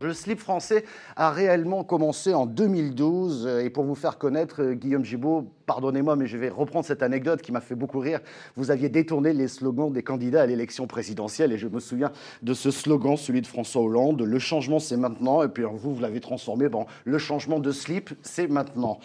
[0.00, 0.84] Le slip français
[1.16, 3.48] a réellement commencé en 2012.
[3.64, 7.42] Et pour vous faire connaître, euh, Guillaume Gibault, pardonnez-moi, mais je vais reprendre cette anecdote
[7.42, 8.20] qui m'a fait beaucoup rire.
[8.54, 11.52] Vous aviez détourné les slogans des candidats à l'élection présidentielle.
[11.52, 12.12] Et je me souviens
[12.42, 15.42] de ce slogan, celui de François Hollande Le changement, c'est maintenant.
[15.42, 16.68] Et puis vous, vous l'avez transformé.
[16.68, 19.00] Bon, le changement de slip, c'est maintenant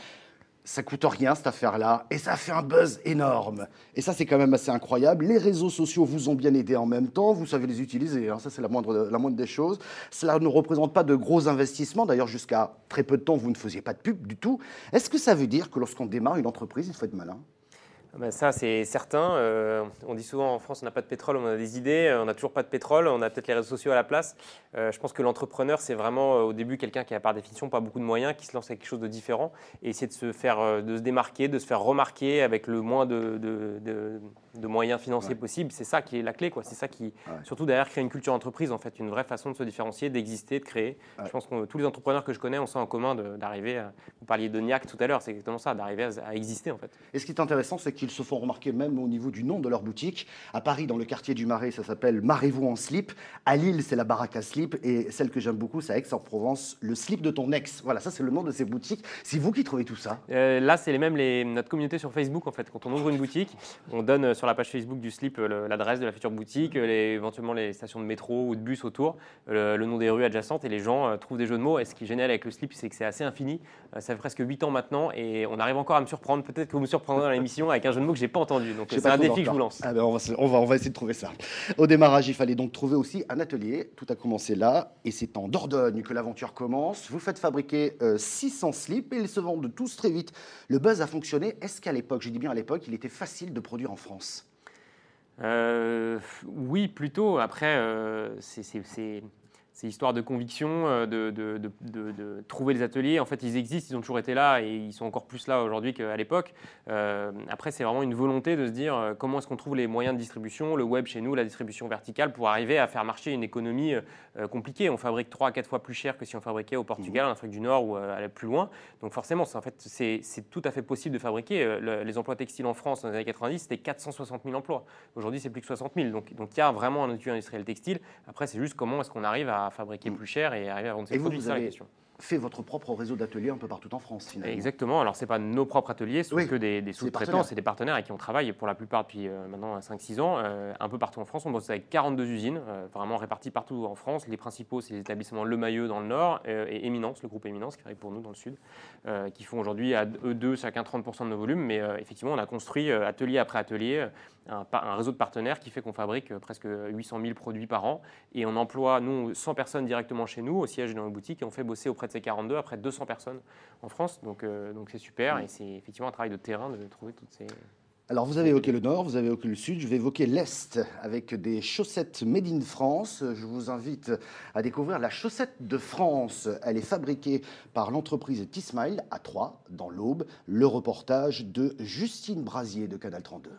[0.65, 3.67] ça coûte rien cette affaire-là et ça fait un buzz énorme.
[3.95, 5.25] Et ça, c'est quand même assez incroyable.
[5.25, 8.39] Les réseaux sociaux vous ont bien aidé en même temps, vous savez les utiliser, hein.
[8.39, 9.79] ça c'est la moindre, des choses.
[10.11, 13.57] Cela ne représente pas de gros investissements, d'ailleurs jusqu'à très peu de temps, vous ne
[13.57, 14.59] faisiez pas de pub du tout.
[14.91, 17.37] Est-ce que ça veut dire que lorsqu'on démarre une entreprise, il faut être malin?
[18.15, 19.31] Ben ça, c'est certain.
[19.37, 22.09] Euh, on dit souvent en France, on n'a pas de pétrole, on a des idées.
[22.09, 24.03] Euh, on n'a toujours pas de pétrole, on a peut-être les réseaux sociaux à la
[24.03, 24.35] place.
[24.75, 27.79] Euh, je pense que l'entrepreneur, c'est vraiment au début quelqu'un qui a par définition pas
[27.79, 30.31] beaucoup de moyens, qui se lance avec quelque chose de différent et essayer de se
[30.31, 35.35] faire, de se démarquer, de se faire remarquer avec le moins de, de, moyens financiers
[35.35, 35.71] possibles.
[35.71, 36.63] C'est ça qui est la clé, quoi.
[36.63, 39.55] C'est ça qui, surtout derrière, crée une culture entreprise, en fait, une vraie façon de
[39.55, 40.97] se différencier, d'exister, de créer.
[41.23, 43.83] Je pense que tous les entrepreneurs que je connais ont ça en commun d'arriver.
[44.19, 46.77] Vous parliez de NIAC tout à l'heure, c'est exactement ça, d'arriver à, à, exister, en
[46.77, 46.91] fait.
[47.13, 49.59] Et ce qui est intéressant, c'est qu'ils se font remarquer même au niveau du nom
[49.59, 50.27] de leur boutique.
[50.53, 53.13] À Paris, dans le quartier du Marais, ça s'appelle Marez-vous en slip.
[53.45, 54.75] À Lille, c'est la baraque à slip.
[54.83, 57.81] Et celle que j'aime beaucoup, c'est Aix-en-Provence, le slip de ton ex.
[57.83, 59.03] Voilà, ça c'est le nom de ces boutiques.
[59.23, 62.11] C'est vous qui trouvez tout ça euh, Là, c'est les mêmes les, notre communauté sur
[62.11, 62.69] Facebook en fait.
[62.69, 63.55] Quand on ouvre une boutique,
[63.91, 66.75] on donne euh, sur la page Facebook du slip euh, l'adresse de la future boutique,
[66.75, 70.65] les, éventuellement les stations de métro ou de bus autour, le, nom des rues adjacentes
[70.65, 71.79] et les gens trouvent des jeux de mots.
[71.79, 73.61] Et ce qui est génial avec le slip, c'est que c'est assez infini.
[73.93, 76.43] ça fait presque 8 ans maintenant et on arrive encore à me surprendre.
[76.43, 78.39] Peut-être que vous me surprendrez dans l'émission avec un jeu de mots que j'ai pas
[78.39, 78.73] entendu.
[78.73, 79.79] Donc c'est un défi que je vous lance.
[79.83, 81.31] Ah ben, on, va, on, va, on, va, essayer de trouver ça.
[81.77, 83.91] Au démarrage, il fallait donc trouver aussi un atelier.
[83.95, 87.09] Tout a commencé là et c'est en Dordogne que l'aventure commence.
[87.09, 90.33] Vous faites fabriquer 600 euh, slips et ils se vendent tous très vite.
[90.67, 91.55] Le buzz a fonctionné.
[91.61, 94.47] Est-ce qu'à l'époque, je dis bien à l'époque, il était facile de produire en France?
[95.41, 97.37] Euh, Oui, plutôt.
[97.37, 99.23] Après, euh, c'est
[99.73, 103.19] c'est histoire de conviction, euh, de, trouver les ateliers.
[103.19, 105.63] En fait, ils existent, ils ont toujours été là et ils sont encore plus là
[105.63, 106.53] aujourd'hui qu'à l'époque.
[106.89, 109.87] Euh, après, c'est vraiment une volonté de se dire euh, comment est-ce qu'on trouve les
[109.87, 113.31] moyens de distribution, le web chez nous, la distribution verticale, pour arriver à faire marcher
[113.31, 113.93] une économie
[114.51, 114.89] compliquée.
[114.89, 117.31] On fabrique 3 à 4 fois plus cher que si on fabriquait au Portugal, en
[117.31, 118.69] Afrique du Nord ou à plus loin.
[119.01, 121.79] Donc forcément, c'est tout à fait possible de fabriquer.
[121.81, 124.85] les emplois textiles en France dans les années 90, c'était 460 000 emplois.
[125.15, 126.09] Aujourd'hui, c'est plus que 60 000.
[126.09, 127.99] Donc il y a vraiment un outil industriel textile.
[128.27, 130.15] Après, c'est juste comment est-ce qu'on arrive à fabriquer mm.
[130.15, 131.39] plus cher et arriver à vendre ses produits.
[131.39, 131.71] Vous, avez
[132.23, 134.53] fait votre propre réseau d'ateliers un peu partout en France, finalement.
[134.53, 135.01] Exactement.
[135.01, 137.95] Alors, ce n'est pas nos propres ateliers, ce sont que des, sous-traitants, c'est des partenaires
[137.95, 140.97] avec qui on travaille pour la plupart depuis euh, maintenant 5-6 ans, euh, un peu
[140.97, 141.45] partout en France.
[141.45, 144.27] On bosse avec 42 usines, euh, vraiment réparties partout en France.
[144.27, 147.75] Les principaux, c'est les établissements Le Maillot dans le nord et Éminence, le groupe Éminence,
[147.75, 148.55] qui travaille pour nous dans le sud,
[149.33, 151.59] qui font aujourd'hui à eux deux chacun 30% de nos volumes.
[151.59, 154.07] Mais effectivement, on a construit atelier après atelier
[154.49, 158.01] un, réseau de partenaires qui fait qu'on fabrique euh, presque 800 000 produits par an.
[158.33, 161.41] Et on emploie, nous, 100 personnes directement chez nous, au siège et dans nos boutiques,
[161.41, 163.41] et on fait bosser auprès de ces 42, après 200 personnes
[163.81, 164.19] en France.
[164.23, 167.31] Donc euh, donc c'est super, et c'est effectivement un travail de terrain de trouver toutes
[167.31, 167.47] ces...
[168.09, 170.79] Alors vous avez évoqué le nord, vous avez évoqué le sud, je vais évoquer l'est
[171.01, 173.23] avec des chaussettes made in France.
[173.33, 174.11] Je vous invite
[174.53, 176.49] à découvrir la chaussette de France.
[176.63, 177.41] Elle est fabriquée
[177.73, 180.25] par l'entreprise T-Smile à Troyes, dans l'Aube.
[180.47, 183.51] Le reportage de Justine Brasier de Canal 32.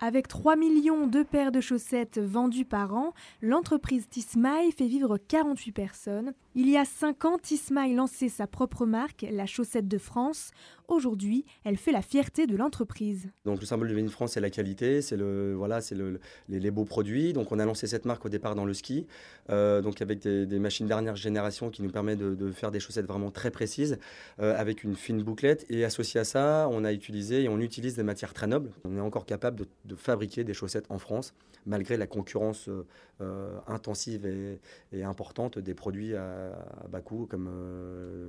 [0.00, 5.72] Avec 3 millions de paires de chaussettes vendues par an, l'entreprise Tismaï fait vivre 48
[5.72, 6.34] personnes.
[6.58, 10.52] Il y a 5 ans, Tismaï lançait sa propre marque, la chaussette de France.
[10.88, 13.28] Aujourd'hui, elle fait la fierté de l'entreprise.
[13.44, 16.18] Donc le symbole du Made France, c'est la qualité, c'est le voilà, c'est le,
[16.48, 17.34] les, beaux produits.
[17.34, 19.06] Donc on a lancé cette marque au départ dans le ski,
[19.50, 23.30] euh, donc avec des, machines dernière génération qui nous permettent de, faire des chaussettes vraiment
[23.30, 23.98] très précises,
[24.40, 25.66] euh, avec une fine bouclette.
[25.68, 28.70] Et associé à ça, on a utilisé et on utilise des matières très nobles.
[28.86, 31.34] On est encore capable de, fabriquer des chaussettes en France,
[31.66, 32.70] malgré la concurrence
[33.20, 36.14] euh, intensive et, importante des produits
[36.90, 37.48] bas coût, comme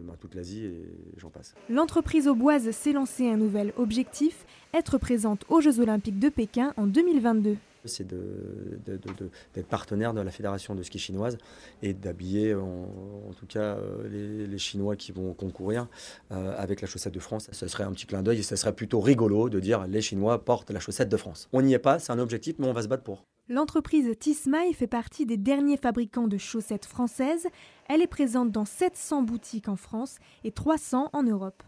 [0.03, 0.81] bah, toute l'Asie et
[1.17, 1.55] j'en passe.
[1.69, 6.73] L'entreprise au bois s'est lancé un nouvel objectif, être présente aux Jeux Olympiques de Pékin
[6.77, 11.37] en 2022 c'est d'être partenaire de la fédération de ski chinoise
[11.81, 15.87] et d'habiller en, tout cas euh, les, Chinois qui vont concourir
[16.31, 17.47] euh, avec la chaussette de France.
[17.51, 20.43] Ce serait un petit clin d'œil et ce serait plutôt rigolo de dire les Chinois
[20.43, 21.47] portent la chaussette de France.
[21.53, 23.23] On n'y est pas, c'est un objectif, mais on va se battre pour.
[23.49, 27.47] L'entreprise Tismaï fait partie des derniers fabricants de chaussettes françaises.
[27.87, 31.63] Elle est présente dans 700 boutiques en France et 300 en Europe.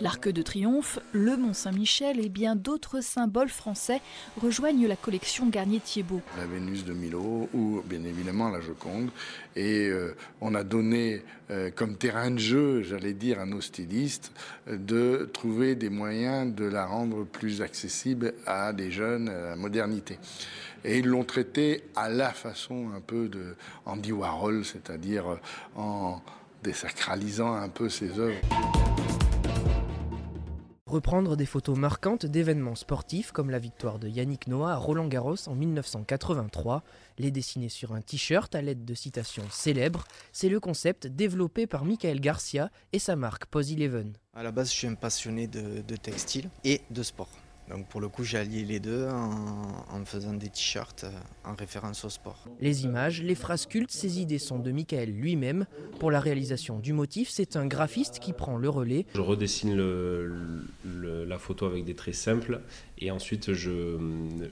[0.00, 4.00] L'Arc de Triomphe, le Mont Saint-Michel et bien d'autres symboles français
[4.40, 6.22] rejoignent la collection Garnier-Thiebaud.
[6.38, 9.10] La Vénus de Milo ou bien évidemment la Joconde.
[9.56, 14.32] Et euh, on a donné euh, comme terrain de jeu, j'allais dire, à nos stylistes
[14.66, 20.18] de trouver des moyens de la rendre plus accessible à des jeunes, à la modernité.
[20.82, 23.54] Et ils l'ont traité à la façon un peu de
[23.84, 25.38] Andy Warhol, c'est-à-dire
[25.76, 26.22] en
[26.62, 28.40] désacralisant un peu ses œuvres
[30.90, 35.48] reprendre des photos marquantes d'événements sportifs comme la victoire de Yannick Noah à Roland Garros
[35.48, 36.82] en 1983,
[37.18, 41.84] les dessiner sur un t-shirt à l'aide de citations célèbres, c'est le concept développé par
[41.84, 44.12] Michael Garcia et sa marque Pose Eleven.
[44.34, 47.30] À la base, je suis un passionné de, de textile et de sport.
[47.68, 51.10] Donc pour le coup, j'ai allié les deux en, faisant des t-shirts euh,
[51.44, 52.44] en référence au sport.
[52.58, 55.66] Les images, les phrases cultes, ces idées sont de Michael lui-même.
[56.00, 59.06] Pour la réalisation du motif, c'est un graphiste qui prend le relais.
[59.14, 59.76] Je redessine
[60.84, 62.60] la photo avec des traits simples
[62.98, 63.52] et ensuite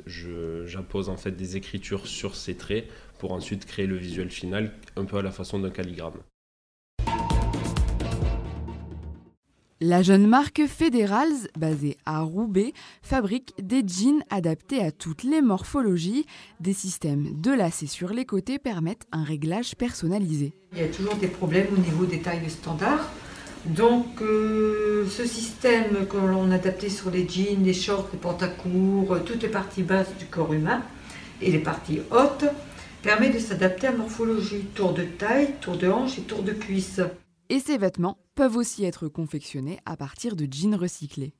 [0.07, 2.89] j'impose en fait des écritures sur ces traits
[3.19, 6.21] pour ensuite créer le visuel final un peu à la façon d'un calligramme.
[9.81, 16.27] La jeune marque Federals, basée à Roubaix, fabrique des jeans adaptés à toutes les morphologies.
[16.59, 20.53] Des systèmes de lacets sur les côtés permettent un réglage personnalisé.
[20.73, 23.09] Il y a toujours des problèmes au niveau des tailles standards.
[23.67, 29.13] Donc euh, ce système que l'on a adapté sur les jeans, les shorts, les pantacourts,
[29.13, 30.83] euh, toutes les parties basses du corps humain
[31.41, 32.47] et les parties hautes,
[33.01, 37.01] permet de s'adapter à morphologie, tour de taille, tour de hanche et tour de cuisse.
[37.49, 41.35] Et ces vêtements peuvent aussi être confectionnés à partir de jeans recyclés.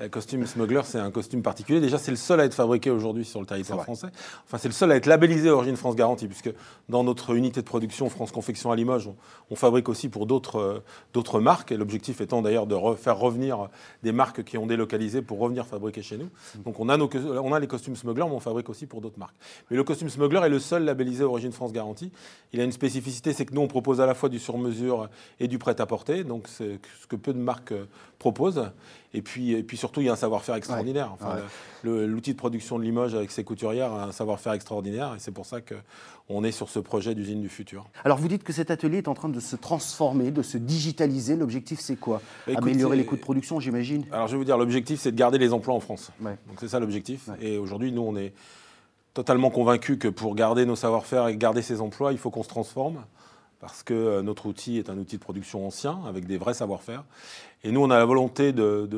[0.00, 1.78] Le costume smuggler, c'est un costume particulier.
[1.78, 4.06] Déjà, c'est le seul à être fabriqué aujourd'hui sur le territoire français.
[4.46, 6.50] Enfin, c'est le seul à être labellisé Origine France Garantie, puisque
[6.88, 9.10] dans notre unité de production France Confection à Limoges,
[9.50, 10.82] on, fabrique aussi pour d'autres
[11.14, 11.72] euh, marques.
[11.72, 13.68] Et l'objectif étant d'ailleurs de faire revenir
[14.02, 16.30] des marques qui ont délocalisé pour revenir fabriquer chez nous.
[16.64, 19.18] Donc, on a, nos, on a les costumes smuggler, mais on fabrique aussi pour d'autres
[19.18, 19.36] marques.
[19.70, 22.10] Mais le costume smuggler est le seul labellisé Origine France Garantie.
[22.54, 25.48] Il a une spécificité, c'est que nous, on propose à la fois du sur-mesure et
[25.48, 26.24] du prêt-à-porter.
[26.24, 27.74] Donc, c'est ce que peu de marques
[28.22, 28.70] proposent.
[29.14, 31.16] Et puis, et puis surtout, il y a un savoir-faire extraordinaire.
[31.82, 35.44] L'outil de production de Limoges avec ses couturières a un savoir-faire extraordinaire et c'est pour
[35.44, 37.84] ça qu'on est sur ce projet d'usine du futur.
[38.04, 41.34] Alors vous dites que cet atelier est en train de se transformer, de se digitaliser.
[41.34, 42.22] L'objectif c'est quoi?
[42.54, 44.04] Améliorer les coûts de production, j'imagine?
[44.12, 46.12] Alors je vais vous dire, l'objectif c'est de garder les emplois en France.
[46.20, 47.28] Donc c'est ça l'objectif.
[47.40, 48.32] Et aujourd'hui, nous, on est
[49.14, 52.48] totalement convaincus que pour garder nos savoir-faire et garder ces emplois, il faut qu'on se
[52.48, 53.04] transforme
[53.62, 57.04] parce que euh, notre outil est un outil de production ancien, avec des vrais savoir-faire.
[57.64, 58.88] Et nous, on a la volonté de,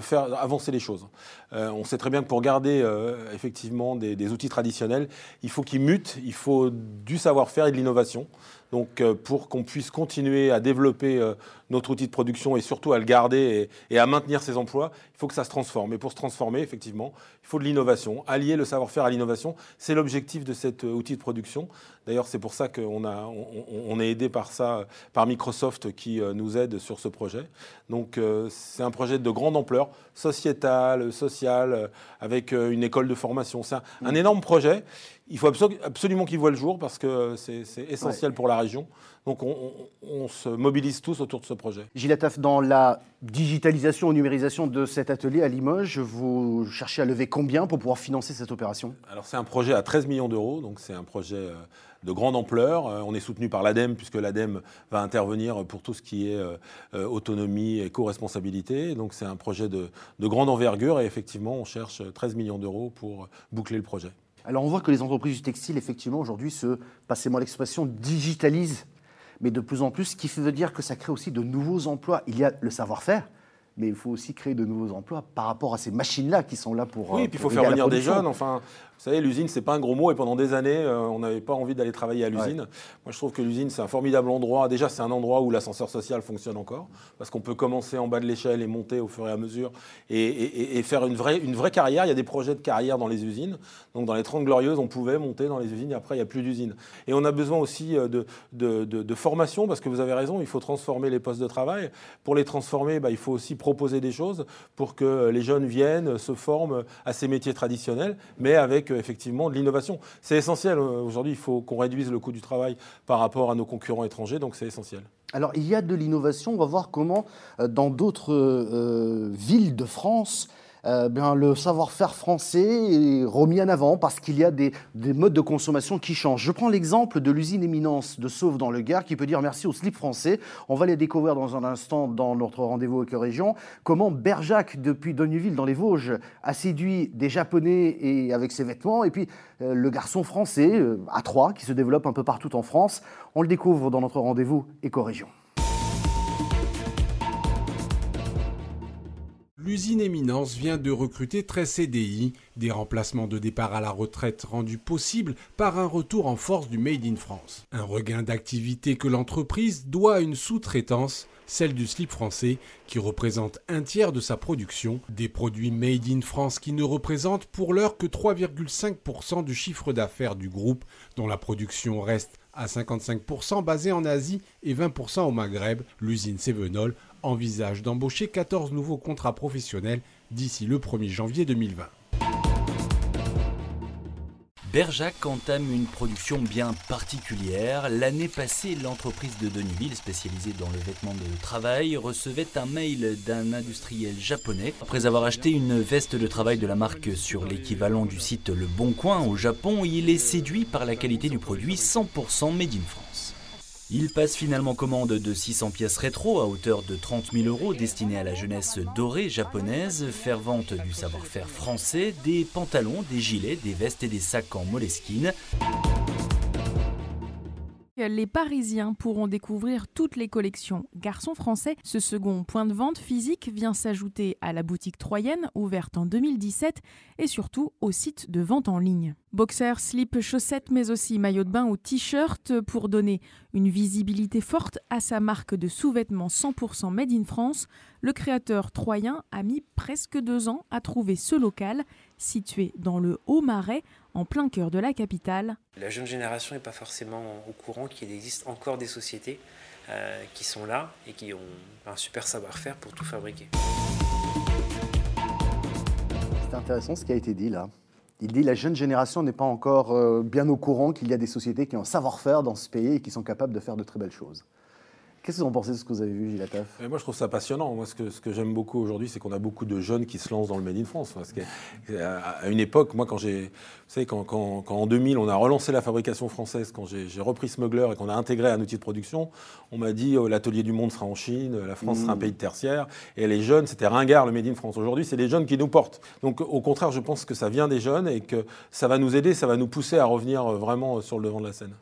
[0.00, 1.06] faire avancer les choses.
[1.52, 5.08] Euh, on sait très bien que pour garder euh, effectivement des, outils traditionnels,
[5.42, 8.26] il faut qu'ils mutent, il faut du savoir-faire et de l'innovation.
[8.72, 11.20] Donc euh, pour qu'on puisse continuer à développer
[11.70, 15.18] notre outil de production et surtout à le garder et, à maintenir ses emplois, il
[15.18, 15.92] faut que ça se transforme.
[15.92, 17.12] Et pour se transformer, effectivement,
[17.44, 18.24] il faut de l'innovation.
[18.26, 21.68] Allier le savoir-faire à l'innovation, c'est l'objectif de cet outil de production.
[22.06, 26.78] D'ailleurs, c'est pour ça qu'on on, est aidé par ça, par Microsoft qui nous aide
[26.78, 27.35] sur ce projet.
[27.90, 28.18] Donc
[28.48, 31.90] c'est un projet de grande ampleur, sociétal, social,
[32.20, 33.62] avec une école de formation.
[33.62, 34.84] C'est un, énorme projet.
[35.28, 38.86] Il faut absolument qu'il voit le jour parce que c'est essentiel pour la région.
[39.26, 41.86] Donc on, se mobilise tous autour de ce projet.
[41.96, 47.04] Gilles Attaf, dans la digitalisation ou numérisation de cet atelier à Limoges, vous cherchez à
[47.04, 48.94] lever combien pour pouvoir financer cette opération?
[49.10, 51.54] Alors c'est un projet à 13 millions d'euros, donc c'est un projet euh,
[52.06, 52.86] de grande ampleur.
[52.86, 56.36] Euh, on est soutenu par l'ADEME puisque l'ADEME va intervenir pour tout ce qui est
[56.36, 56.56] euh,
[57.06, 58.94] autonomie et co-responsabilité.
[58.94, 62.90] Donc c'est un projet de, de grande envergure et effectivement on cherche 13 millions d'euros
[62.94, 64.12] pour boucler le projet.
[64.46, 68.86] Alors on voit que les entreprises du textile, effectivement, aujourd'hui, se, passez-moi l'expression, digitalisent,
[69.40, 71.88] mais de plus en plus, ce qui veut dire que ça crée aussi de nouveaux
[71.88, 72.22] emplois.
[72.28, 73.28] Il y a le savoir-faire,
[73.76, 76.74] mais il faut aussi créer de nouveaux emplois par rapport à ces machines-là qui sont
[76.74, 77.10] là pour.
[77.10, 78.26] Oui, et puis il faut faire venir des jeunes.
[78.26, 78.60] Enfin,
[78.98, 81.42] vous savez, l'usine, c'est pas un gros mot, et pendant des années, euh, on n'avait
[81.42, 82.66] pas envie d'aller travailler à l'usine.
[83.04, 84.68] Moi, je trouve que l'usine, c'est un formidable endroit.
[84.68, 86.88] Déjà, c'est un endroit où l'ascenseur social fonctionne encore,
[87.18, 89.70] parce qu'on peut commencer en bas de l'échelle et monter au fur et à mesure,
[90.08, 92.04] et, faire une vraie, une vraie carrière.
[92.06, 93.58] Il y a des projets de carrière dans les usines.
[93.94, 96.22] Donc, dans les 30 Glorieuses, on pouvait monter dans les usines, et après, il n'y
[96.22, 96.74] a plus d'usines.
[97.06, 98.24] Et on a besoin aussi euh, de,
[98.84, 101.90] de, formation, parce que vous avez raison, il faut transformer les postes de travail.
[102.24, 106.18] Pour les transformer, bah, il faut aussi proposer des choses pour que les jeunes viennent,
[106.18, 109.98] se forment à ces métiers traditionnels, mais avec effectivement de l'innovation.
[110.20, 110.78] C'est essentiel.
[110.78, 112.76] Euh, aujourd'hui, il faut qu'on réduise le coût du travail
[113.06, 115.02] par rapport à nos concurrents étrangers, donc c'est essentiel.
[115.32, 116.52] Alors, il y a de l'innovation.
[116.52, 117.26] On va voir comment,
[117.60, 120.48] euh, dans d'autres euh, villes de France,
[121.10, 125.40] bien, le savoir-faire français est remis en avant parce qu'il y a des, modes de
[125.40, 126.42] consommation qui changent.
[126.42, 129.66] Je prends l'exemple de l'usine Éminence de Sauve dans le Gard qui peut dire merci
[129.66, 130.38] au slip français.
[130.68, 133.54] On va les découvrir dans un instant dans notre rendez-vous avec Région.
[133.82, 139.04] Comment Berjac, depuis Donneville dans les Vosges, a séduit des Japonais et avec ses vêtements.
[139.04, 139.28] Et puis
[139.62, 143.02] euh, le garçon français, euh, à Troyes, qui se développe un peu partout en France.
[143.34, 145.28] On le découvre dans notre rendez-vous Éco-Région.
[149.66, 154.78] L'usine Éminence vient de recruter 13 CDI, des remplacements de départ à la retraite rendus
[154.78, 157.66] possibles par un retour en force du Made in France.
[157.72, 163.58] Un regain d'activité que l'entreprise doit à une sous-traitance, celle du slip français, qui représente
[163.66, 167.96] un tiers de sa production, des produits Made in France qui ne représentent pour l'heure
[167.96, 170.84] que 3,5% du chiffre d'affaires du groupe,
[171.16, 176.94] dont la production reste à 55% basée en Asie et 20% au Maghreb, l'usine Sévenol
[177.26, 181.88] envisage d'embaucher 14 nouveaux contrats professionnels d'ici le 1er janvier 2020.
[184.76, 187.88] Berjac entame une production bien particulière.
[187.88, 193.54] L'année passée, l'entreprise de Donneville, spécialisée dans le vêtement de travail, recevait un mail d'un
[193.54, 194.74] industriel japonais.
[194.82, 198.66] Après avoir acheté une veste de travail de la marque sur l'équivalent du site Le
[198.66, 202.86] Bon Coin au Japon, il est séduit par la qualité du produit 100% made in
[202.86, 203.05] France.
[203.88, 208.18] Il passe finalement commande de 600 pièces rétro à hauteur de 30 000 euros destinées
[208.18, 214.02] à la jeunesse dorée japonaise, fervente du savoir-faire français, des pantalons, des gilets, des vestes
[214.02, 215.32] et des sacs en moleskine.
[217.98, 221.76] Les Parisiens pourront découvrir toutes les collections garçons français.
[221.82, 226.82] Ce second point de vente physique vient s'ajouter à la boutique troyenne, ouverte en 2017,
[227.16, 229.14] et surtout au site de vente en ligne.
[229.32, 233.22] Boxers, slip, chaussettes, mais aussi maillot de bain ou t-shirt pour donner
[233.54, 237.66] une visibilité forte à sa marque de sous-vêtements 100% made in France.
[238.02, 241.84] Le créateur troyen a mis presque deux ans à trouver ce local,
[242.18, 243.82] situé dans le Haut-Marais,
[244.14, 245.56] en plein cœur de la capitale.
[245.76, 249.38] La jeune génération n'est pas forcément au courant qu'il existe encore des sociétés
[249.88, 251.38] euh, qui sont là et qui ont
[251.86, 253.48] un super savoir-faire pour tout fabriquer.
[256.48, 257.68] C'est intéressant ce qui a été dit là.
[258.20, 261.18] Il dit la jeune génération n'est pas encore euh, bien au courant qu'il y a
[261.18, 263.76] des sociétés qui ont un savoir-faire dans ce pays et qui sont capables de faire
[263.76, 264.44] de très belles choses.
[265.26, 267.02] Qu'est-ce que vous en pensez de ce que vous avez vu, Gilles Attaf Moi, je
[267.02, 267.74] trouve ça passionnant.
[267.74, 270.18] Moi, ce que, ce que j'aime beaucoup aujourd'hui, c'est qu'on a beaucoup de jeunes qui
[270.18, 271.14] se lancent dans le Made in France.
[271.14, 271.34] Parce
[271.90, 273.46] à une époque, moi, quand j'ai.
[273.46, 273.48] Vous
[273.88, 277.88] savez, quand, quand, en 2000, on a relancé la fabrication française, quand j'ai repris Smuggler
[277.90, 279.28] et qu'on a intégré un outil de production,
[279.72, 282.18] on m'a dit oh, l'atelier du monde sera en Chine, la France sera un mmh.
[282.20, 282.86] pays de tertiaire.
[283.16, 284.76] Et les jeunes, c'était ringard le Made in France.
[284.76, 286.00] Aujourd'hui, c'est les jeunes qui nous portent.
[286.22, 289.16] Donc, au contraire, je pense que ça vient des jeunes et que ça va nous
[289.16, 291.74] aider, ça va nous pousser à revenir vraiment sur le devant de la scène.